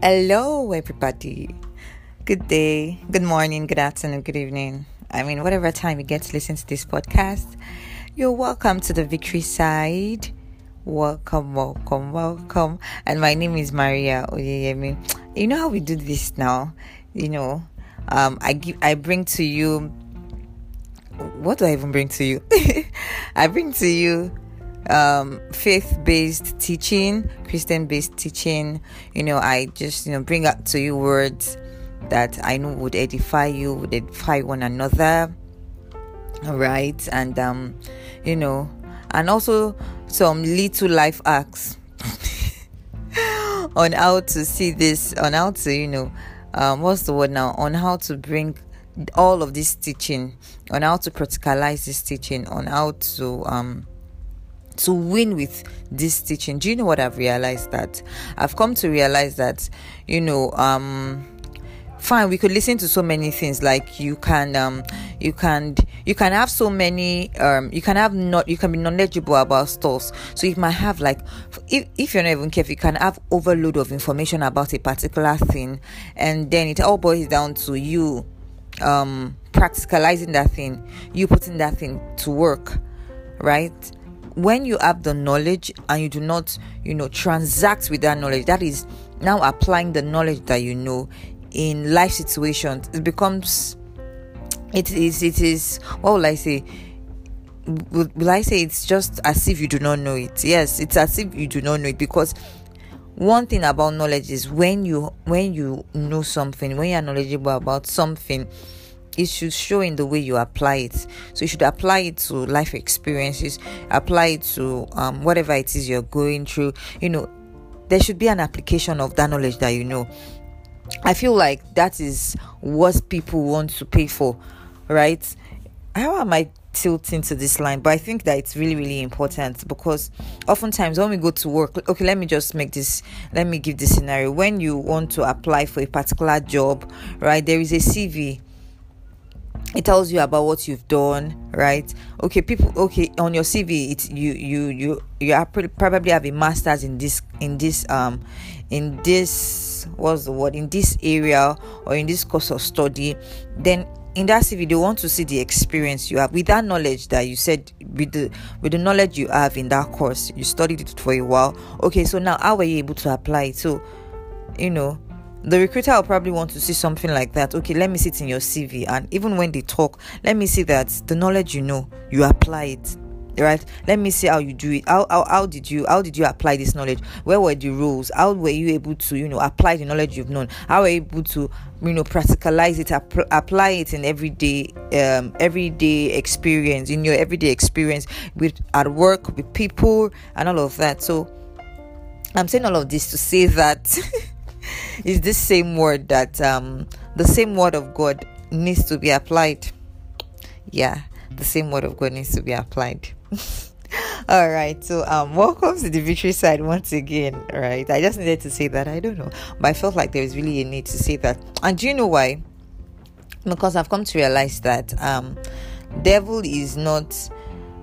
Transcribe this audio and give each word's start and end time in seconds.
Hello, 0.00 0.70
everybody. 0.70 1.52
Good 2.24 2.46
day, 2.46 3.00
good 3.10 3.24
morning, 3.24 3.66
good 3.66 3.80
afternoon, 3.80 4.20
good 4.20 4.36
evening. 4.36 4.86
I 5.10 5.24
mean, 5.24 5.42
whatever 5.42 5.72
time 5.72 5.98
you 5.98 6.04
get 6.04 6.22
to 6.22 6.32
listen 6.32 6.54
to 6.54 6.64
this 6.68 6.84
podcast, 6.84 7.56
you're 8.14 8.30
welcome 8.30 8.78
to 8.82 8.92
the 8.92 9.04
victory 9.04 9.40
side. 9.40 10.28
Welcome, 10.84 11.52
welcome, 11.52 12.12
welcome. 12.12 12.78
And 13.06 13.20
my 13.20 13.34
name 13.34 13.56
is 13.56 13.72
Maria 13.72 14.24
Oyeyemi. 14.30 14.96
You 15.34 15.48
know 15.48 15.56
how 15.56 15.68
we 15.68 15.80
do 15.80 15.96
this 15.96 16.38
now? 16.38 16.74
You 17.12 17.30
know, 17.30 17.66
um, 18.06 18.38
I 18.40 18.52
give, 18.52 18.78
I 18.80 18.94
bring 18.94 19.24
to 19.24 19.42
you. 19.42 19.80
What 21.40 21.58
do 21.58 21.64
I 21.64 21.72
even 21.72 21.90
bring 21.90 22.06
to 22.10 22.24
you? 22.24 22.40
I 23.34 23.48
bring 23.48 23.72
to 23.72 23.86
you 23.88 24.30
um, 24.88 25.40
faith 25.52 25.98
based 26.04 26.58
teaching, 26.58 27.28
Christian 27.48 27.86
based 27.86 28.16
teaching. 28.16 28.80
You 29.14 29.24
know, 29.24 29.38
I 29.38 29.66
just, 29.74 30.06
you 30.06 30.12
know, 30.12 30.22
bring 30.22 30.46
up 30.46 30.64
to 30.66 30.80
you 30.80 30.96
words 30.96 31.56
that 32.08 32.38
I 32.42 32.56
know 32.56 32.72
would 32.72 32.94
edify 32.94 33.46
you, 33.46 33.74
would 33.74 33.94
edify 33.94 34.40
one 34.40 34.62
another. 34.62 35.34
All 36.46 36.56
right. 36.56 37.08
And, 37.12 37.38
um, 37.38 37.74
you 38.24 38.36
know, 38.36 38.70
and 39.10 39.28
also 39.28 39.76
some 40.06 40.42
little 40.42 40.90
life 40.90 41.20
hacks 41.24 41.76
on 43.76 43.92
how 43.92 44.20
to 44.20 44.44
see 44.44 44.70
this, 44.70 45.12
on 45.14 45.32
how 45.32 45.50
to, 45.50 45.74
you 45.74 45.88
know, 45.88 46.12
um, 46.54 46.80
what's 46.80 47.02
the 47.02 47.12
word 47.12 47.30
now? 47.30 47.54
On 47.58 47.74
how 47.74 47.96
to 47.96 48.16
bring 48.16 48.56
all 49.14 49.42
of 49.42 49.54
this 49.54 49.74
teaching, 49.74 50.36
on 50.70 50.82
how 50.82 50.96
to 50.96 51.10
practicalize 51.10 51.84
this 51.84 52.02
teaching, 52.02 52.46
on 52.48 52.66
how 52.66 52.92
to, 52.92 53.44
um, 53.46 53.86
to 54.78 54.92
win 54.92 55.36
with 55.36 55.64
this 55.90 56.20
teaching. 56.20 56.58
Do 56.58 56.70
you 56.70 56.76
know 56.76 56.84
what 56.84 57.00
i've 57.00 57.18
realized 57.18 57.70
that? 57.70 58.02
I've 58.36 58.56
come 58.56 58.74
to 58.76 58.88
realize 58.88 59.36
that 59.36 59.68
you 60.06 60.20
know 60.20 60.50
um 60.52 61.26
fine 61.98 62.28
we 62.28 62.38
could 62.38 62.52
listen 62.52 62.78
to 62.78 62.88
so 62.88 63.02
many 63.02 63.30
things 63.30 63.60
like 63.62 63.98
you 63.98 64.14
can 64.16 64.54
um 64.54 64.84
you 65.20 65.32
can 65.32 65.74
you 66.06 66.14
can 66.14 66.32
have 66.32 66.48
so 66.48 66.70
many 66.70 67.34
um 67.38 67.68
you 67.72 67.82
can 67.82 67.96
have 67.96 68.14
not 68.14 68.48
you 68.48 68.56
can 68.56 68.72
be 68.72 68.78
knowledgeable 68.78 69.34
about 69.34 69.68
stuff. 69.68 70.10
So 70.36 70.46
you 70.46 70.54
might 70.56 70.70
have 70.70 71.00
like 71.00 71.20
if, 71.68 71.88
if 71.98 72.14
you're 72.14 72.22
not 72.22 72.30
even 72.30 72.50
careful 72.50 72.70
you 72.70 72.76
can 72.76 72.94
have 72.96 73.18
overload 73.30 73.76
of 73.76 73.92
information 73.92 74.42
about 74.42 74.72
a 74.72 74.78
particular 74.78 75.36
thing 75.36 75.80
and 76.16 76.50
then 76.50 76.68
it 76.68 76.80
all 76.80 76.98
boils 76.98 77.26
down 77.26 77.54
to 77.54 77.74
you 77.74 78.24
um 78.80 79.36
practicalizing 79.52 80.32
that 80.32 80.50
thing 80.50 80.88
you 81.12 81.26
putting 81.26 81.58
that 81.58 81.76
thing 81.76 82.00
to 82.16 82.30
work 82.30 82.78
right 83.40 83.92
when 84.38 84.64
you 84.64 84.78
have 84.80 85.02
the 85.02 85.12
knowledge 85.12 85.72
and 85.88 86.00
you 86.00 86.08
do 86.08 86.20
not 86.20 86.56
you 86.84 86.94
know 86.94 87.08
transact 87.08 87.90
with 87.90 88.00
that 88.00 88.16
knowledge 88.18 88.46
that 88.46 88.62
is 88.62 88.86
now 89.20 89.42
applying 89.42 89.92
the 89.92 90.00
knowledge 90.00 90.44
that 90.46 90.62
you 90.62 90.76
know 90.76 91.08
in 91.50 91.92
life 91.92 92.12
situations 92.12 92.88
it 92.92 93.02
becomes 93.02 93.76
it 94.72 94.92
is 94.92 95.24
it 95.24 95.40
is 95.40 95.78
what 96.02 96.14
will 96.14 96.26
i 96.26 96.36
say? 96.36 96.62
Will, 97.90 98.08
will 98.14 98.30
i 98.30 98.42
say 98.42 98.62
it's 98.62 98.86
just 98.86 99.18
as 99.24 99.48
if 99.48 99.60
you 99.60 99.66
do 99.66 99.80
not 99.80 99.98
know 99.98 100.14
it? 100.14 100.44
Yes 100.44 100.78
it's 100.78 100.96
as 100.96 101.18
if 101.18 101.34
you 101.34 101.48
do 101.48 101.60
not 101.60 101.80
know 101.80 101.88
it 101.88 101.98
because 101.98 102.32
one 103.16 103.46
thing 103.48 103.64
about 103.64 103.94
knowledge 103.94 104.30
is 104.30 104.48
when 104.48 104.84
you 104.84 105.12
when 105.24 105.52
you 105.52 105.84
know 105.94 106.22
something 106.22 106.76
when 106.76 106.90
you're 106.90 107.02
knowledgeable 107.02 107.56
about 107.56 107.88
something 107.88 108.46
it 109.18 109.28
should 109.28 109.52
show 109.52 109.80
in 109.80 109.96
the 109.96 110.06
way 110.06 110.20
you 110.20 110.36
apply 110.36 110.76
it. 110.76 110.94
So 111.34 111.42
you 111.42 111.48
should 111.48 111.62
apply 111.62 111.98
it 112.00 112.16
to 112.18 112.34
life 112.46 112.72
experiences, 112.72 113.58
apply 113.90 114.26
it 114.26 114.42
to 114.54 114.86
um, 114.92 115.24
whatever 115.24 115.52
it 115.52 115.74
is 115.74 115.88
you're 115.88 116.02
going 116.02 116.46
through. 116.46 116.72
You 117.00 117.10
know, 117.10 117.28
there 117.88 118.00
should 118.00 118.18
be 118.18 118.28
an 118.28 118.38
application 118.38 119.00
of 119.00 119.16
that 119.16 119.28
knowledge 119.28 119.58
that 119.58 119.70
you 119.70 119.84
know. 119.84 120.08
I 121.02 121.14
feel 121.14 121.34
like 121.34 121.74
that 121.74 122.00
is 122.00 122.34
what 122.60 123.08
people 123.08 123.42
want 123.42 123.70
to 123.70 123.84
pay 123.84 124.06
for, 124.06 124.38
right? 124.86 125.36
How 125.94 126.20
am 126.20 126.32
I 126.32 126.48
tilting 126.72 127.22
to 127.22 127.34
this 127.34 127.58
line? 127.58 127.80
But 127.80 127.90
I 127.90 127.98
think 127.98 128.22
that 128.22 128.38
it's 128.38 128.56
really, 128.56 128.76
really 128.76 129.02
important 129.02 129.66
because 129.66 130.12
oftentimes 130.46 130.98
when 130.98 131.10
we 131.10 131.16
go 131.16 131.32
to 131.32 131.48
work, 131.48 131.88
okay, 131.88 132.04
let 132.04 132.16
me 132.16 132.24
just 132.24 132.54
make 132.54 132.70
this, 132.70 133.02
let 133.34 133.48
me 133.48 133.58
give 133.58 133.78
this 133.78 133.96
scenario. 133.96 134.30
When 134.30 134.60
you 134.60 134.76
want 134.76 135.10
to 135.12 135.28
apply 135.28 135.66
for 135.66 135.80
a 135.80 135.86
particular 135.86 136.38
job, 136.38 136.90
right, 137.18 137.44
there 137.44 137.60
is 137.60 137.72
a 137.72 137.76
CV 137.76 138.40
it 139.74 139.84
tells 139.84 140.10
you 140.10 140.20
about 140.20 140.44
what 140.44 140.66
you've 140.66 140.86
done 140.88 141.50
right? 141.52 141.92
Okay 142.22 142.42
people 142.42 142.72
okay 142.76 143.10
on 143.18 143.34
your 143.34 143.42
cv 143.42 143.90
it's 143.92 144.10
you 144.10 144.32
you 144.32 144.66
you 144.68 145.00
you 145.20 145.34
are 145.34 145.46
probably 145.46 146.10
have 146.10 146.24
a 146.24 146.30
master's 146.30 146.84
in 146.84 146.98
this 146.98 147.20
in 147.40 147.58
this 147.58 147.88
um 147.90 148.20
in 148.70 148.96
this 149.02 149.86
what's 149.96 150.24
the 150.24 150.32
word 150.32 150.54
in 150.54 150.68
this 150.68 150.96
area 151.02 151.56
or 151.86 151.94
in 151.96 152.06
this 152.06 152.24
course 152.24 152.50
of 152.50 152.60
study. 152.62 153.16
Then 153.56 153.86
in 154.14 154.26
that 154.26 154.42
cv 154.42 154.68
they 154.68 154.74
want 154.74 154.98
to 155.00 155.08
see 155.08 155.24
the 155.24 155.38
experience 155.38 156.10
you 156.10 156.18
have. 156.18 156.32
With 156.32 156.46
that 156.46 156.64
knowledge 156.64 157.08
that 157.08 157.22
you 157.22 157.36
said 157.36 157.70
with 157.94 158.12
the 158.12 158.30
with 158.62 158.72
the 158.72 158.78
knowledge 158.78 159.18
you 159.18 159.28
have 159.28 159.56
in 159.56 159.68
that 159.68 159.92
course 159.92 160.32
you 160.34 160.44
studied 160.44 160.80
it 160.80 160.98
for 160.98 161.12
a 161.12 161.20
while. 161.20 161.56
Okay 161.82 162.04
so 162.04 162.18
now 162.18 162.38
how 162.40 162.56
were 162.56 162.64
you 162.64 162.78
able 162.78 162.94
to 162.96 163.12
apply 163.12 163.44
it? 163.44 163.56
So 163.56 163.82
you 164.58 164.70
know 164.70 164.98
the 165.44 165.60
recruiter 165.60 165.92
will 165.92 166.02
probably 166.02 166.32
want 166.32 166.50
to 166.50 166.60
see 166.60 166.72
something 166.72 167.10
like 167.10 167.32
that. 167.32 167.54
Okay, 167.54 167.74
let 167.74 167.90
me 167.90 167.98
see 167.98 168.08
it 168.10 168.20
in 168.20 168.28
your 168.28 168.40
CV. 168.40 168.86
And 168.88 169.12
even 169.12 169.36
when 169.36 169.52
they 169.52 169.62
talk, 169.62 170.00
let 170.24 170.36
me 170.36 170.46
see 170.46 170.62
that 170.64 170.88
the 171.06 171.14
knowledge 171.14 171.54
you 171.54 171.62
know, 171.62 171.88
you 172.10 172.24
apply 172.24 172.64
it. 172.64 172.96
Right? 173.38 173.64
Let 173.86 174.00
me 174.00 174.10
see 174.10 174.26
how 174.26 174.38
you 174.38 174.52
do 174.52 174.72
it. 174.72 174.88
How, 174.88 175.06
how, 175.08 175.24
how 175.28 175.46
did 175.46 175.70
you 175.70 175.86
how 175.86 176.02
did 176.02 176.16
you 176.16 176.24
apply 176.24 176.56
this 176.56 176.74
knowledge? 176.74 176.98
Where 177.22 177.40
were 177.40 177.54
the 177.54 177.70
rules? 177.70 178.10
How 178.16 178.32
were 178.32 178.50
you 178.50 178.70
able 178.70 178.96
to, 178.96 179.16
you 179.16 179.28
know, 179.28 179.38
apply 179.38 179.76
the 179.76 179.84
knowledge 179.84 180.16
you've 180.16 180.28
known? 180.28 180.48
How 180.66 180.80
were 180.80 180.88
you 180.88 180.96
able 180.96 181.22
to, 181.22 181.48
you 181.80 181.92
know, 181.92 182.02
practicalize 182.02 182.80
it, 182.80 182.90
ap- 182.90 183.14
apply 183.30 183.70
it 183.70 183.94
in 183.94 184.04
everyday 184.04 184.72
um 184.92 185.36
everyday 185.38 186.16
experience, 186.16 186.90
in 186.90 187.04
your 187.04 187.14
everyday 187.14 187.50
experience 187.50 188.08
with 188.34 188.60
at 188.74 188.92
work, 188.92 189.28
with 189.36 189.52
people 189.52 190.10
and 190.34 190.48
all 190.48 190.58
of 190.58 190.76
that. 190.78 191.00
So 191.00 191.32
I'm 192.34 192.48
saying 192.48 192.64
all 192.64 192.74
of 192.74 192.88
this 192.88 193.12
to 193.12 193.18
say 193.18 193.46
that 193.46 193.96
is 195.04 195.20
this 195.20 195.38
same 195.38 195.76
word 195.76 196.08
that 196.08 196.40
um, 196.40 196.86
the 197.16 197.24
same 197.24 197.54
word 197.54 197.74
of 197.74 197.94
God 197.94 198.26
needs 198.50 198.84
to 198.86 198.98
be 198.98 199.10
applied. 199.10 199.70
Yeah, 200.70 201.02
the 201.30 201.44
same 201.44 201.70
word 201.70 201.84
of 201.84 201.96
God 201.96 202.12
needs 202.12 202.32
to 202.34 202.42
be 202.42 202.52
applied. 202.52 203.08
all 204.28 204.50
right 204.50 204.84
so 204.84 205.02
um 205.06 205.34
welcome 205.34 205.78
to 205.78 205.88
the 205.88 206.00
victory 206.00 206.32
side 206.32 206.60
once 206.60 206.92
again 206.92 207.34
right? 207.54 207.88
I 207.88 208.02
just 208.02 208.18
needed 208.18 208.40
to 208.42 208.50
say 208.50 208.68
that 208.68 208.86
i 208.86 209.00
don't 209.00 209.16
know. 209.16 209.30
But 209.58 209.68
i 209.68 209.72
felt 209.72 209.96
like 209.96 210.12
there 210.12 210.22
was 210.22 210.36
really 210.36 210.60
a 210.60 210.64
need 210.64 210.86
to 210.86 210.98
say 210.98 211.16
that. 211.16 211.38
And 211.62 211.78
do 211.78 211.86
you 211.86 211.94
know 211.94 212.06
why? 212.06 212.42
Because 213.44 213.76
i've 213.76 213.88
come 213.88 214.04
to 214.04 214.18
realize 214.18 214.60
that 214.60 215.00
um 215.02 215.36
devil 216.02 216.40
is 216.44 216.76
not 216.76 217.16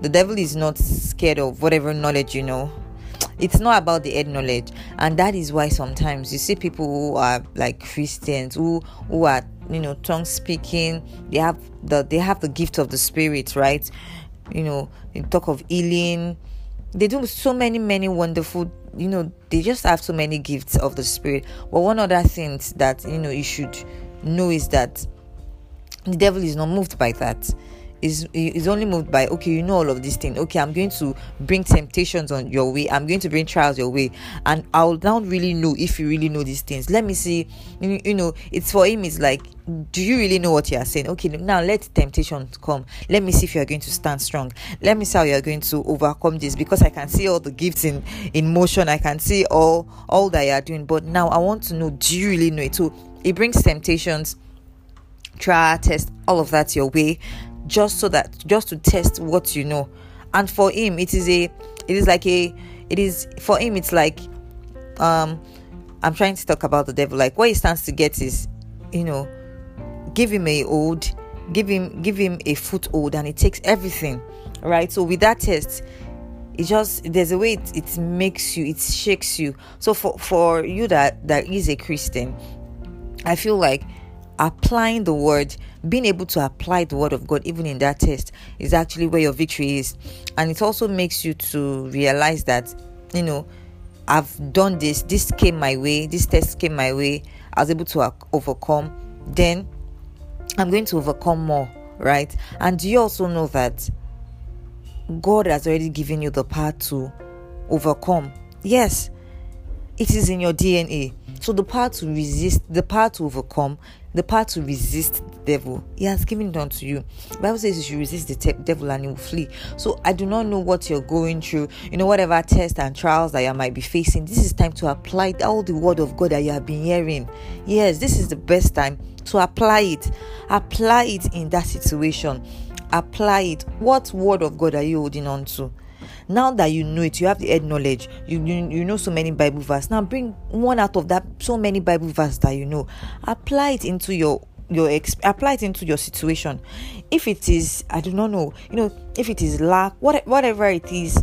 the 0.02 0.08
devil 0.08 0.38
is 0.38 0.54
not 0.54 0.78
scared 0.78 1.38
of 1.38 1.62
whatever 1.62 1.92
knowledge 1.92 2.34
you 2.34 2.42
know 2.42 2.70
it's 3.38 3.60
not 3.60 3.82
about 3.82 4.02
the 4.02 4.12
head 4.12 4.28
knowledge. 4.28 4.70
And 4.98 5.18
that 5.18 5.34
is 5.34 5.52
why 5.52 5.68
sometimes 5.68 6.32
you 6.32 6.38
see 6.38 6.56
people 6.56 6.86
who 6.86 7.16
are 7.16 7.42
like 7.54 7.80
christians 7.80 8.54
who 8.54 8.80
who 9.08 9.24
are 9.24 9.42
you 9.70 9.80
know 9.80 9.94
tongue 9.94 10.24
speaking. 10.24 11.02
They 11.30 11.38
have 11.38 11.58
the 11.82 12.02
they 12.02 12.18
have 12.18 12.40
the 12.40 12.48
gift 12.48 12.78
of 12.78 12.88
the 12.90 12.98
spirit 12.98 13.56
right? 13.56 13.88
You 14.52 14.62
know 14.62 14.88
you 15.14 15.22
talk 15.22 15.48
of 15.48 15.62
healing. 15.68 16.36
They 16.92 17.08
do 17.08 17.26
so 17.26 17.52
many 17.52 17.78
many 17.78 18.08
wonderful 18.08 18.70
you 18.96 19.08
know 19.08 19.30
they 19.50 19.60
just 19.60 19.84
have 19.84 20.00
so 20.00 20.12
many 20.12 20.38
gifts 20.38 20.76
of 20.76 20.96
the 20.96 21.04
spirit. 21.04 21.44
But 21.70 21.80
one 21.80 21.98
other 21.98 22.22
thing 22.22 22.60
that 22.76 23.04
you 23.04 23.18
know 23.18 23.30
you 23.30 23.44
should 23.44 23.76
know 24.22 24.50
is 24.50 24.68
that 24.68 25.06
the 26.04 26.16
devil 26.16 26.42
is 26.42 26.56
not 26.56 26.66
moved 26.66 26.98
by 26.98 27.12
that 27.12 27.52
is 28.02 28.28
is 28.32 28.68
only 28.68 28.84
moved 28.84 29.10
by 29.10 29.26
okay 29.28 29.50
you 29.50 29.62
know 29.62 29.76
all 29.76 29.90
of 29.90 30.02
these 30.02 30.16
things. 30.16 30.38
Okay 30.38 30.58
i'm 30.58 30.72
going 30.72 30.90
to 30.90 31.14
bring 31.40 31.64
temptations 31.64 32.30
on 32.32 32.50
your 32.50 32.72
way. 32.72 32.88
I'm 32.90 33.06
going 33.06 33.20
to 33.20 33.28
bring 33.28 33.46
trials 33.46 33.78
your 33.78 33.88
way. 33.88 34.10
And 34.44 34.64
i'll 34.74 34.98
now 35.02 35.20
really 35.20 35.54
know 35.54 35.74
if 35.78 35.98
you 35.98 36.08
really 36.08 36.28
know 36.28 36.42
these 36.42 36.62
things. 36.62 36.90
Let 36.90 37.04
me 37.04 37.14
see. 37.14 37.46
You, 37.80 38.00
you 38.04 38.14
know 38.14 38.34
it's 38.52 38.72
for 38.72 38.86
him 38.86 39.04
it's 39.04 39.18
like 39.18 39.42
do 39.90 40.00
you 40.02 40.16
really 40.16 40.38
know 40.38 40.52
what 40.52 40.70
you 40.70 40.78
are 40.78 40.84
saying? 40.84 41.08
Okay 41.08 41.28
now 41.28 41.60
let 41.60 41.88
temptation 41.94 42.48
come. 42.60 42.86
Let 43.08 43.22
me 43.22 43.32
see 43.32 43.44
if 43.44 43.54
you 43.54 43.60
are 43.60 43.66
going 43.66 43.80
to 43.80 43.90
stand 43.90 44.22
strong. 44.22 44.52
Let 44.80 44.96
me 44.96 45.04
see 45.04 45.18
how 45.18 45.24
you 45.24 45.34
are 45.34 45.40
going 45.40 45.60
to 45.60 45.82
overcome 45.84 46.38
this 46.38 46.54
because 46.54 46.82
i 46.82 46.88
can 46.90 47.08
see 47.08 47.28
all 47.28 47.40
the 47.40 47.50
gifts 47.50 47.84
in 47.84 48.02
in 48.34 48.52
motion. 48.52 48.88
I 48.88 48.98
can 48.98 49.18
see 49.18 49.44
all 49.46 49.88
all 50.08 50.30
that 50.30 50.42
you 50.42 50.52
are 50.52 50.60
doing. 50.60 50.84
But 50.86 51.04
now 51.04 51.28
i 51.28 51.38
want 51.38 51.62
to 51.64 51.74
know 51.74 51.90
do 51.90 52.18
you 52.18 52.28
really 52.30 52.50
know 52.50 52.62
it? 52.62 52.74
So 52.74 52.92
it 53.24 53.34
brings 53.34 53.62
temptations 53.62 54.36
try 55.38 55.78
test 55.80 56.10
all 56.26 56.40
of 56.40 56.50
that 56.50 56.74
your 56.74 56.88
way 56.88 57.18
just 57.66 57.98
so 57.98 58.08
that 58.08 58.36
just 58.46 58.68
to 58.68 58.76
test 58.76 59.20
what 59.20 59.56
you 59.56 59.64
know. 59.64 59.88
And 60.34 60.50
for 60.50 60.70
him 60.70 60.98
it 60.98 61.14
is 61.14 61.28
a 61.28 61.44
it 61.44 61.96
is 61.96 62.06
like 62.06 62.26
a 62.26 62.54
it 62.90 62.98
is 62.98 63.28
for 63.40 63.58
him 63.58 63.76
it's 63.76 63.92
like 63.92 64.20
um 64.98 65.40
i'm 66.02 66.14
trying 66.14 66.36
to 66.36 66.46
talk 66.46 66.62
about 66.62 66.86
the 66.86 66.92
devil. 66.92 67.18
Like 67.18 67.36
what 67.38 67.48
he 67.48 67.54
stands 67.54 67.84
to 67.84 67.92
get 67.92 68.20
is 68.20 68.48
you 68.92 69.04
know 69.04 69.28
give 70.14 70.30
him 70.30 70.46
a 70.46 70.62
hold 70.62 71.10
give 71.52 71.68
him 71.68 72.02
give 72.02 72.16
him 72.16 72.38
a 72.46 72.54
foothold 72.54 73.14
and 73.14 73.26
it 73.26 73.36
takes 73.36 73.60
everything 73.64 74.20
right? 74.62 74.90
So 74.90 75.02
with 75.02 75.20
that 75.20 75.40
test 75.40 75.82
it 76.54 76.64
just 76.64 77.12
there's 77.12 77.32
a 77.32 77.38
way 77.38 77.52
it, 77.54 77.76
it 77.76 77.98
makes 77.98 78.56
you 78.56 78.66
it 78.66 78.78
shakes 78.78 79.38
you. 79.38 79.54
So 79.78 79.94
for 79.94 80.18
for 80.18 80.64
you 80.64 80.88
that 80.88 81.26
that 81.28 81.46
is 81.46 81.68
a 81.68 81.76
christian 81.76 82.34
i 83.26 83.36
feel 83.36 83.56
like 83.58 83.82
applying 84.38 85.04
the 85.04 85.14
word 85.14 85.54
being 85.88 86.04
able 86.04 86.26
to 86.26 86.44
apply 86.44 86.84
the 86.84 86.96
word 86.96 87.12
of 87.12 87.26
god 87.26 87.42
even 87.44 87.66
in 87.66 87.78
that 87.78 87.98
test 88.00 88.32
is 88.58 88.74
actually 88.74 89.06
where 89.06 89.20
your 89.20 89.32
victory 89.32 89.78
is 89.78 89.96
and 90.36 90.50
it 90.50 90.60
also 90.60 90.86
makes 90.88 91.24
you 91.24 91.34
to 91.34 91.86
realize 91.88 92.44
that 92.44 92.74
you 93.14 93.22
know 93.22 93.46
i've 94.08 94.52
done 94.52 94.78
this 94.78 95.02
this 95.02 95.30
came 95.38 95.58
my 95.58 95.76
way 95.76 96.06
this 96.06 96.26
test 96.26 96.58
came 96.58 96.74
my 96.74 96.92
way 96.92 97.22
i 97.54 97.60
was 97.60 97.70
able 97.70 97.84
to 97.84 98.12
overcome 98.32 98.94
then 99.28 99.66
i'm 100.58 100.70
going 100.70 100.84
to 100.84 100.96
overcome 100.96 101.44
more 101.44 101.70
right 101.98 102.36
and 102.60 102.82
you 102.82 103.00
also 103.00 103.26
know 103.26 103.46
that 103.46 103.88
God 105.20 105.46
has 105.46 105.66
already 105.66 105.88
given 105.88 106.20
you 106.20 106.30
the 106.30 106.44
power 106.44 106.72
to 106.72 107.12
overcome. 107.70 108.32
Yes, 108.62 109.10
it 109.98 110.10
is 110.10 110.28
in 110.28 110.40
your 110.40 110.52
DNA. 110.52 111.14
So 111.40 111.52
the 111.52 111.62
power 111.62 111.88
to 111.90 112.06
resist, 112.08 112.62
the 112.68 112.82
power 112.82 113.10
to 113.10 113.24
overcome, 113.26 113.78
the 114.16 114.22
power 114.22 114.44
to 114.44 114.62
resist 114.62 115.22
the 115.30 115.38
devil, 115.44 115.84
He 115.96 116.04
has 116.06 116.24
given 116.24 116.48
it 116.48 116.56
unto 116.56 116.86
you. 116.86 117.04
The 117.30 117.38
Bible 117.38 117.58
says 117.58 117.76
you 117.76 117.82
should 117.82 117.98
resist 117.98 118.28
the 118.28 118.34
te- 118.34 118.52
devil 118.64 118.90
and 118.90 119.04
he 119.04 119.08
will 119.08 119.16
flee. 119.16 119.48
So 119.76 120.00
I 120.04 120.12
do 120.12 120.26
not 120.26 120.46
know 120.46 120.58
what 120.58 120.90
you're 120.90 121.00
going 121.00 121.40
through. 121.40 121.68
You 121.90 121.98
know, 121.98 122.06
whatever 122.06 122.40
tests 122.42 122.78
and 122.78 122.96
trials 122.96 123.32
that 123.32 123.42
you 123.42 123.54
might 123.54 123.74
be 123.74 123.80
facing, 123.80 124.24
this 124.24 124.38
is 124.38 124.52
time 124.52 124.72
to 124.72 124.88
apply 124.88 125.34
all 125.44 125.62
the 125.62 125.74
word 125.74 126.00
of 126.00 126.16
God 126.16 126.30
that 126.30 126.42
you 126.42 126.50
have 126.52 126.66
been 126.66 126.82
hearing. 126.84 127.28
Yes, 127.66 127.98
this 127.98 128.18
is 128.18 128.28
the 128.28 128.36
best 128.36 128.74
time 128.74 128.98
to 129.26 129.38
apply 129.38 129.80
it. 129.80 130.10
Apply 130.50 131.04
it 131.04 131.34
in 131.34 131.50
that 131.50 131.66
situation 131.66 132.42
apply 132.92 133.40
it. 133.40 133.62
What 133.78 134.12
word 134.12 134.42
of 134.42 134.56
God 134.56 134.74
are 134.74 134.82
you 134.82 134.98
holding 134.98 135.26
on 135.26 135.44
to? 135.46 135.72
Now 136.28 136.50
that 136.52 136.66
you 136.66 136.84
know 136.84 137.02
it, 137.02 137.20
you 137.20 137.26
have 137.28 137.38
the 137.38 137.48
head 137.48 137.64
knowledge. 137.64 138.08
You, 138.26 138.44
you 138.44 138.68
you 138.68 138.84
know 138.84 138.96
so 138.96 139.10
many 139.10 139.30
Bible 139.30 139.60
verses. 139.60 139.90
Now 139.90 140.02
bring 140.02 140.32
one 140.50 140.78
out 140.78 140.96
of 140.96 141.08
that 141.08 141.24
so 141.38 141.56
many 141.56 141.80
Bible 141.80 142.08
verses 142.08 142.38
that 142.40 142.52
you 142.52 142.66
know. 142.66 142.86
Apply 143.24 143.70
it 143.70 143.84
into 143.84 144.14
your 144.14 144.46
your 144.68 144.88
exp- 144.88 145.20
apply 145.22 145.54
it 145.54 145.62
into 145.62 145.86
your 145.86 145.96
situation. 145.96 146.60
If 147.10 147.28
it 147.28 147.48
is, 147.48 147.84
I 147.90 148.00
do 148.00 148.12
not 148.12 148.30
know. 148.30 148.52
You 148.70 148.76
know, 148.76 148.92
if 149.16 149.28
it 149.28 149.42
is 149.42 149.60
lack, 149.60 149.94
what 150.00 150.26
whatever 150.26 150.66
it 150.66 150.90
is, 150.90 151.22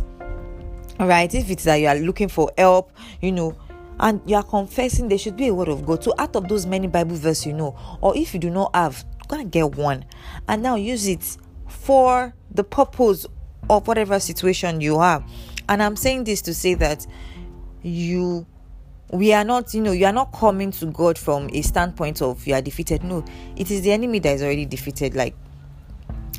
right? 0.98 1.32
If 1.32 1.50
it's 1.50 1.64
that 1.64 1.76
you 1.76 1.88
are 1.88 1.96
looking 1.96 2.28
for 2.28 2.50
help, 2.56 2.92
you 3.20 3.32
know, 3.32 3.56
and 4.00 4.20
you 4.26 4.36
are 4.36 4.42
confessing, 4.42 5.08
there 5.08 5.18
should 5.18 5.36
be 5.36 5.48
a 5.48 5.54
word 5.54 5.68
of 5.68 5.84
God. 5.84 6.02
So 6.02 6.14
out 6.18 6.34
of 6.36 6.48
those 6.48 6.66
many 6.66 6.86
Bible 6.86 7.16
verses 7.16 7.46
you 7.46 7.52
know, 7.52 7.76
or 8.00 8.16
if 8.16 8.32
you 8.34 8.40
do 8.40 8.50
not 8.50 8.74
have, 8.74 9.04
go 9.28 9.38
and 9.38 9.50
get 9.52 9.74
one, 9.74 10.04
and 10.48 10.62
now 10.62 10.76
use 10.76 11.06
it 11.06 11.36
for 11.68 12.34
the 12.50 12.64
purpose 12.64 13.26
of 13.70 13.86
whatever 13.86 14.18
situation 14.20 14.80
you 14.80 15.00
have. 15.00 15.24
And 15.68 15.82
I'm 15.82 15.96
saying 15.96 16.24
this 16.24 16.42
to 16.42 16.54
say 16.54 16.74
that 16.74 17.06
you 17.82 18.46
we 19.10 19.32
are 19.32 19.44
not 19.44 19.72
you 19.74 19.80
know 19.80 19.92
you 19.92 20.06
are 20.06 20.12
not 20.12 20.32
coming 20.32 20.70
to 20.72 20.86
god 20.86 21.18
from 21.18 21.48
a 21.52 21.62
standpoint 21.62 22.22
of 22.22 22.46
you 22.46 22.54
are 22.54 22.62
defeated. 22.62 23.04
No 23.04 23.24
it 23.56 23.70
is 23.70 23.82
the 23.82 23.92
enemy 23.92 24.18
that 24.20 24.34
is 24.34 24.42
already 24.42 24.66
defeated. 24.66 25.14
Like 25.14 25.34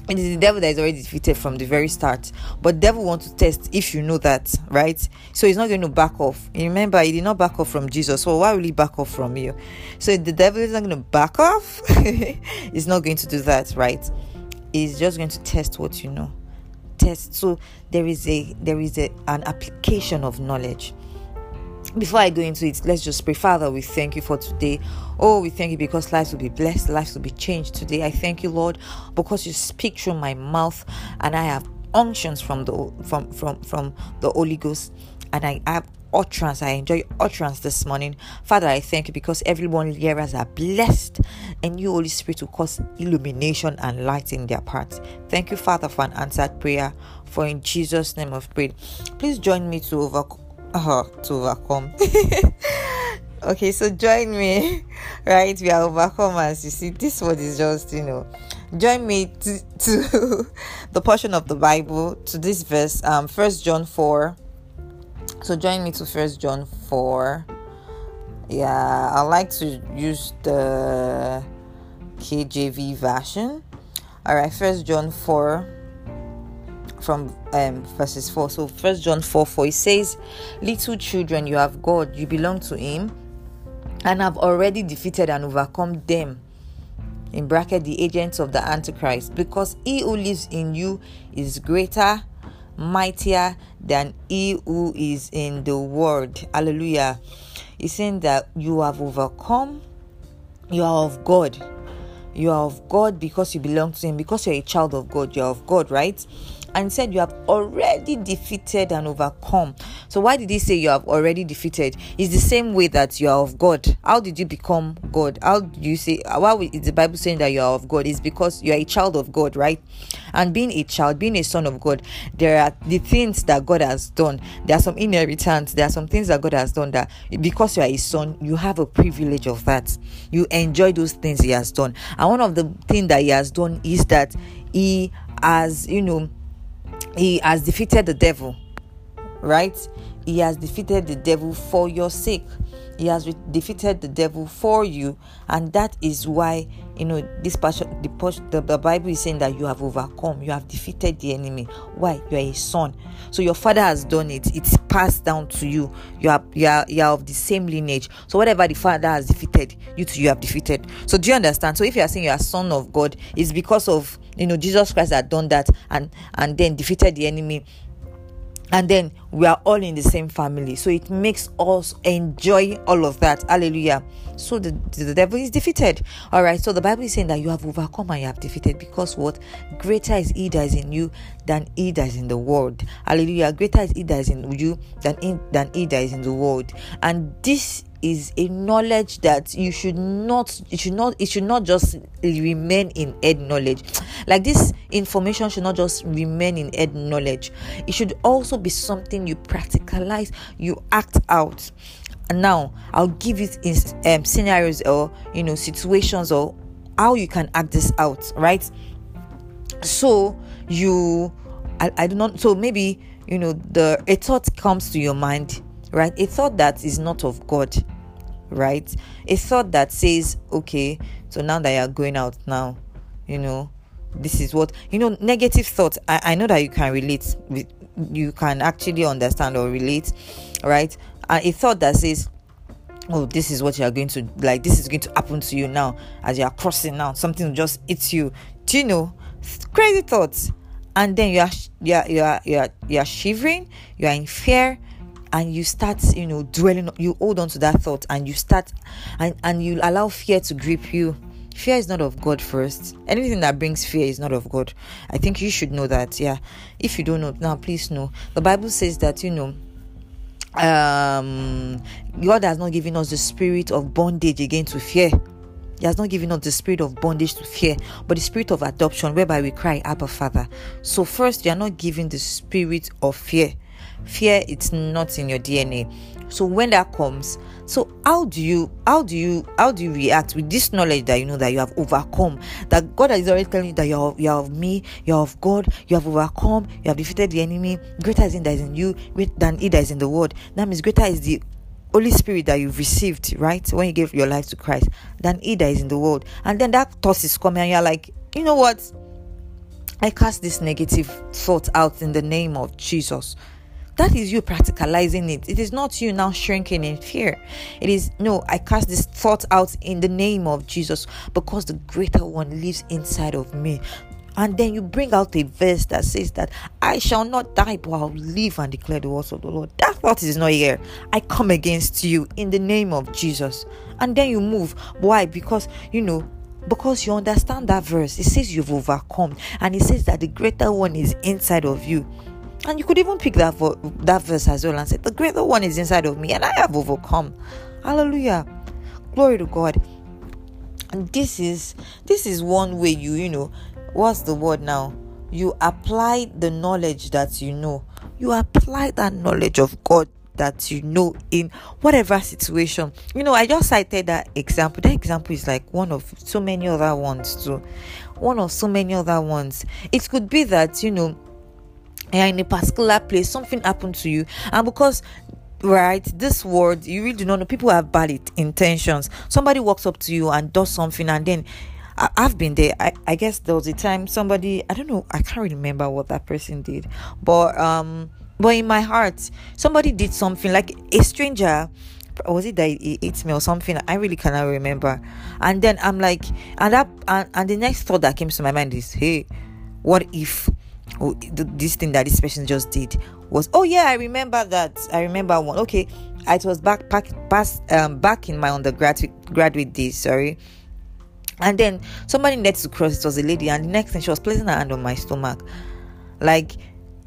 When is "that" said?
0.61-0.67, 4.19-4.53, 13.41-13.73, 98.21-98.49, 112.89-113.19, 117.39-117.47, 123.45-123.65, 126.27-126.41, 126.91-127.09, 129.65-129.97, 133.07-133.21, 134.07-134.35, 145.73-145.97, 149.39-149.57, 165.47-165.69, 173.19-173.43, 177.27-177.39, 180.49-180.65, 181.91-182.07, 184.03-184.19, 185.85-186.03, 189.21-189.55, 216.57-216.85, 219.71-219.91, 221.59-221.71, 226.47-226.59, 231.79-231.95, 247.59-247.81, 253.39-253.57, 255.87-256.19, 258.99-259.23, 276.71-276.91, 281.05-281.15, 281.37-281.51, 282.69-282.95, 283.73-283.87, 288.43-288.53, 289.67-289.81, 290.55-290.67, 292.47-292.55, 295.55-295.71, 296.71-296.91, 303.97-304.15, 315.85-316.03, 316.31-316.51, 319.77-319.95, 327.67-327.83, 330.05-330.19, 333.35-333.53, 334.01-334.21, 347.11-347.41, 348.91-349.13, 350.35-350.69, 354.07-354.29, 354.81-354.93, 360.45-360.83, 376.09-376.25, 382.55-382.69, 386.73-386.87, 388.01-388.15, 391.91-392.05, 394.45-394.77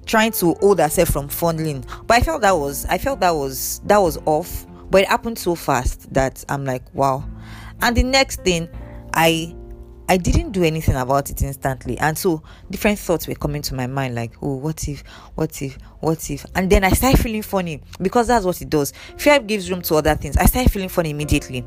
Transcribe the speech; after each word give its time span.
trying 0.06 0.32
to 0.32 0.54
hold 0.61 0.80
herself 0.80 1.08
from 1.08 1.28
fondling. 1.28 1.85
But 2.06 2.18
I 2.18 2.20
felt 2.20 2.42
that 2.42 2.56
was 2.56 2.85
I 2.87 2.99
felt 2.99 3.20
that 3.20 3.30
was 3.30 3.80
that 3.85 3.99
was 3.99 4.18
off. 4.26 4.66
But 4.90 5.02
it 5.02 5.08
happened 5.08 5.38
so 5.38 5.54
fast 5.54 6.12
that 6.14 6.44
I'm 6.49 6.64
like, 6.64 6.82
wow. 6.94 7.23
And 7.82 7.94
the 7.94 8.02
next 8.02 8.42
thing, 8.42 8.68
I 9.14 9.54
I 10.08 10.16
didn't 10.16 10.52
do 10.52 10.64
anything 10.64 10.96
about 10.96 11.28
it 11.30 11.42
instantly. 11.42 11.98
And 11.98 12.16
so 12.16 12.42
different 12.70 12.98
thoughts 12.98 13.28
were 13.28 13.34
coming 13.34 13.60
to 13.62 13.74
my 13.74 13.86
mind 13.86 14.14
like, 14.14 14.32
oh, 14.40 14.54
what 14.56 14.88
if, 14.88 15.02
what 15.34 15.60
if, 15.60 15.76
what 16.00 16.30
if? 16.30 16.46
And 16.54 16.70
then 16.70 16.82
I 16.82 16.90
started 16.90 17.20
feeling 17.20 17.42
funny 17.42 17.82
because 18.00 18.28
that's 18.28 18.46
what 18.46 18.60
it 18.62 18.70
does. 18.70 18.92
Fear 19.18 19.40
gives 19.40 19.70
room 19.70 19.82
to 19.82 19.96
other 19.96 20.14
things. 20.14 20.36
I 20.38 20.46
started 20.46 20.72
feeling 20.72 20.88
funny 20.88 21.10
immediately. 21.10 21.64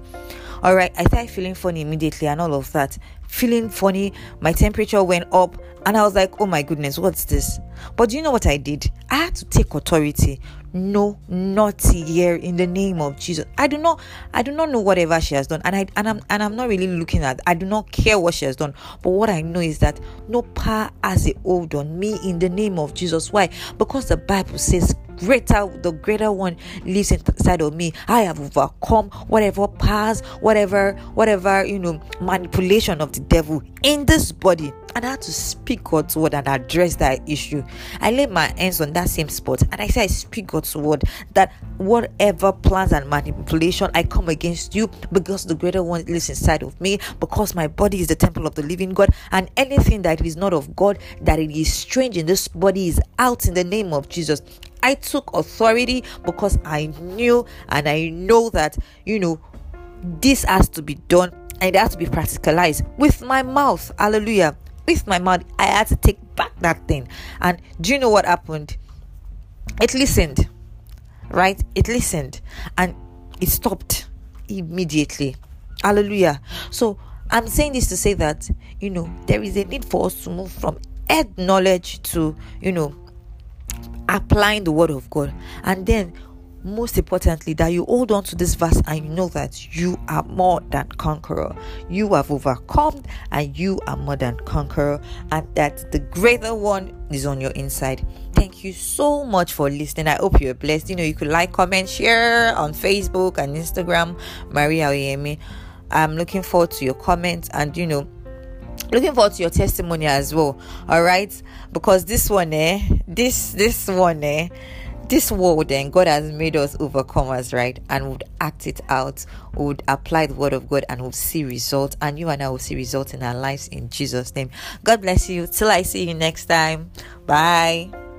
All 0.64 0.76
right, 0.76 0.92
I 0.98 1.06
started 1.06 1.30
feeling 1.32 1.56
funny 1.56 1.82
immediately 1.82 2.28
and 2.28 2.40
all 2.40 2.54
of 2.54 2.72
that. 2.74 2.98
Feeling 3.28 3.70
funny, 3.70 4.14
my 4.42 4.52
temperature 4.52 5.04
went 5.04 5.28
up, 5.34 5.58
and 5.88 5.98
I 5.98 6.04
was 6.04 6.14
like, 6.14 6.40
oh 6.40 6.46
my 6.46 6.62
goodness, 6.62 7.00
what's 7.00 7.26
this? 7.26 7.60
But 7.96 8.10
do 8.10 8.18
you 8.18 8.22
know 8.22 8.30
what 8.30 8.46
I 8.46 8.58
did? 8.58 8.92
I 9.10 9.16
had 9.16 9.36
to 9.36 9.46
take 9.46 9.74
authority. 9.74 10.40
No, 10.74 11.20
not 11.28 11.82
here 11.82 12.36
in 12.36 12.56
the 12.56 12.66
name 12.66 13.02
of 13.02 13.18
Jesus. 13.20 13.46
I 13.58 13.68
do 13.68 13.78
not 13.78 14.00
I 14.34 14.42
do 14.42 14.52
not 14.52 14.70
know 14.70 14.80
whatever 14.80 15.20
she 15.20 15.36
has 15.36 15.48
done. 15.48 15.62
And 15.66 15.76
I 15.76 15.86
and 15.96 16.08
I'm 16.08 16.22
and 16.30 16.42
I'm 16.42 16.56
not 16.56 16.70
really 16.70 16.88
looking 16.88 17.24
at 17.24 17.42
I 17.46 17.54
do 17.56 17.66
not 17.66 17.92
care 17.92 18.18
what 18.18 18.34
she 18.34 18.46
has 18.46 18.56
done. 18.56 18.74
But 19.02 19.10
what 19.10 19.30
I 19.30 19.42
know 19.42 19.60
is 19.60 19.80
that 19.80 20.00
no 20.30 20.44
power 20.44 20.90
has 21.04 21.28
a 21.28 21.34
hold 21.44 21.76
on 21.76 22.00
me 22.00 22.18
in 22.24 22.40
the 22.40 22.50
name 22.50 22.80
of 22.80 22.94
Jesus. 22.94 23.34
Why? 23.34 23.50
Because 23.78 24.08
the 24.08 24.18
Bible 24.18 24.58
says 24.58 24.96
greater 25.22 25.68
the 25.82 25.92
greater 25.92 26.32
one 26.32 26.58
lives 26.86 27.12
inside 27.12 27.62
of 27.62 27.74
me 27.74 27.94
i 28.08 28.22
have 28.22 28.40
overcome 28.40 29.10
whatever 29.28 29.68
past 29.68 30.26
whatever 30.42 30.94
whatever 31.14 31.64
you 31.66 31.80
know 31.80 32.02
manipulation 32.20 33.02
of 33.02 33.12
the 33.14 33.20
devil 33.22 33.62
in 33.84 34.06
this 34.06 34.32
body 34.32 34.74
and 34.96 35.06
I 35.06 35.12
had 35.12 35.22
to 35.22 35.32
speak 35.32 35.84
God's 35.84 36.16
word 36.16 36.34
and 36.34 36.48
address 36.48 36.98
that 36.98 37.22
issue. 37.28 37.64
I 38.00 38.12
laid 38.12 38.30
my 38.30 38.54
hands 38.58 38.82
on 38.82 38.94
that 38.94 39.10
same 39.10 39.30
spot 39.30 39.62
and 39.62 39.80
I 39.80 39.88
said, 39.88 40.04
I 40.04 40.08
speak 40.08 40.48
God's 40.48 40.76
word 40.76 41.04
that 41.34 41.54
whatever 41.78 42.52
plans 42.52 42.92
and 42.92 43.10
manipulation 43.10 43.90
I 43.94 44.04
come 44.04 44.30
against 44.30 44.76
you 44.76 44.90
because 45.12 45.46
the 45.46 45.56
greater 45.56 45.84
one 45.84 46.06
lives 46.06 46.30
inside 46.30 46.64
of 46.64 46.80
me, 46.82 47.00
because 47.20 47.56
my 47.56 47.68
body 47.68 48.02
is 48.02 48.08
the 48.08 48.16
temple 48.16 48.46
of 48.46 48.56
the 48.56 48.64
living 48.64 48.92
God, 48.92 49.10
and 49.32 49.50
anything 49.58 50.02
that 50.04 50.26
is 50.26 50.36
not 50.36 50.54
of 50.54 50.76
God, 50.76 51.00
that 51.22 51.40
it 51.40 51.52
is 51.52 51.74
strange 51.74 52.18
in 52.18 52.26
this 52.26 52.48
body 52.48 52.88
is 52.88 53.02
out 53.18 53.46
in 53.46 53.54
the 53.54 53.64
name 53.64 53.94
of 53.94 54.10
Jesus. 54.10 54.42
I 54.84 54.96
took 54.96 55.34
authority 55.34 56.04
because 56.26 56.58
I 56.66 56.88
knew 57.00 57.46
and 57.70 57.88
I 57.88 58.10
know 58.10 58.50
that, 58.52 58.78
you 59.06 59.20
know, 59.20 59.40
this 60.22 60.44
has 60.44 60.70
to 60.70 60.82
be 60.82 60.96
done 60.96 61.32
and 61.62 61.76
it 61.76 61.80
has 61.80 61.92
to 61.92 61.98
be 61.98 62.06
practicalized 62.06 62.86
with 62.98 63.22
my 63.22 63.44
mouth. 63.44 63.92
Hallelujah. 63.98 64.56
With 64.88 65.06
my 65.06 65.20
mouth, 65.20 65.44
I 65.60 65.66
had 65.66 65.88
to 65.88 65.96
take 65.96 66.20
back 66.36 66.52
that 66.60 66.88
thing. 66.88 67.08
And 67.40 67.62
do 67.80 67.94
you 67.94 68.00
know 68.00 68.10
what 68.10 68.26
happened? 68.26 68.78
It 69.80 69.94
listened, 69.94 70.50
right? 71.30 71.62
It 71.76 71.88
listened 71.88 72.42
and 72.78 72.96
it 73.40 73.50
stopped 73.50 74.08
immediately. 74.48 75.36
Hallelujah. 75.84 76.42
So 76.72 76.98
I'm 77.30 77.48
saying 77.48 77.74
this 77.74 77.88
to 77.90 77.98
say 77.98 78.14
that, 78.16 78.50
you 78.80 78.90
know, 78.90 79.10
there 79.28 79.42
is 79.42 79.56
a 79.56 79.64
need 79.66 79.86
for 79.86 80.08
us 80.08 80.24
to 80.24 80.30
move 80.30 80.52
from 80.52 80.80
head 81.10 81.38
knowledge 81.38 82.02
to, 82.04 82.36
you 82.60 82.72
know, 82.72 82.96
applying 84.12 84.66
the 84.66 84.72
word 84.72 84.92
of 84.92 85.10
God. 85.10 85.34
And 85.64 85.86
then 85.86 86.14
most 86.64 86.98
importantly 86.98 87.54
that 87.54 87.70
you 87.70 87.86
hold 87.86 88.12
on 88.12 88.24
to 88.24 88.36
this 88.36 88.54
verse 88.54 88.80
and 88.86 89.04
you 89.04 89.10
know 89.10 89.28
that 89.30 89.76
you 89.76 90.00
are 90.08 90.24
more 90.24 90.62
than 90.70 90.88
conqueror. 90.90 91.56
You 91.90 92.14
have 92.14 92.30
overcome 92.30 93.02
and 93.32 93.58
you 93.58 93.80
are 93.88 93.98
more 93.98 94.16
than 94.16 94.38
conqueror 94.42 95.02
and 95.32 95.48
that 95.56 95.92
the 95.92 96.00
greater 96.00 96.54
one 96.54 96.94
is 97.10 97.26
on 97.26 97.42
your 97.42 97.52
inside. 97.52 98.06
Thank 98.34 98.64
you 98.64 98.74
so 98.74 99.24
much 99.24 99.54
for 99.54 99.70
listening. 99.70 100.08
I 100.08 100.18
hope 100.18 100.40
you're 100.40 100.54
blessed. 100.54 100.90
You 100.90 100.98
know 100.98 101.04
you 101.04 101.16
could 101.16 101.30
like 101.30 101.52
comment 101.52 101.90
share 101.90 102.56
on 102.56 102.74
facebook 102.74 103.38
and 103.38 103.56
instagram 103.56 104.20
maria 104.52 104.88
oyemi. 104.88 105.40
I'm 105.90 106.16
looking 106.16 106.44
forward 106.44 106.72
to 106.72 106.86
your 106.86 106.94
comments 106.94 107.50
and 107.54 107.76
you 107.76 107.88
know 107.88 108.08
looking 108.92 109.14
forward 109.14 109.34
to 109.34 109.42
your 109.42 109.50
testimony 109.50 110.06
as 110.06 110.34
well 110.34 110.60
all 110.90 111.04
right? 111.04 111.42
Because 111.72 112.06
this 112.06 112.30
one 112.30 112.54
eh 112.54 112.82
this 113.08 113.54
this 113.54 113.88
one 113.88 114.24
eh 114.24 114.50
this 115.08 115.30
world 115.30 115.68
then 115.68 115.90
god 115.90 116.08
has 116.08 116.32
made 116.32 116.56
us 116.56 116.78
overcomers 116.78 117.54
right? 117.54 117.80
And 117.90 118.10
would 118.10 118.24
act 118.40 118.68
it 118.68 118.82
out 118.90 119.26
would 119.56 119.84
apply 119.88 120.28
the 120.28 120.34
word 120.34 120.54
of 120.54 120.70
god 120.70 120.86
and 120.90 121.02
would 121.02 121.16
see 121.16 121.44
results 121.44 121.98
and 122.02 122.18
you 122.18 122.30
and 122.30 122.42
i 122.42 122.50
will 122.50 122.60
see 122.60 122.76
results 122.76 123.14
in 123.14 123.24
our 123.24 123.36
lives 123.36 123.68
in 123.68 123.90
jesus 123.90 124.36
name. 124.36 124.50
God 124.84 125.02
bless 125.02 125.30
you. 125.30 125.48
Till 125.48 125.70
i 125.70 125.82
see 125.82 126.08
you 126.08 126.14
next 126.14 126.46
time. 126.46 126.92
Bye 127.26 128.11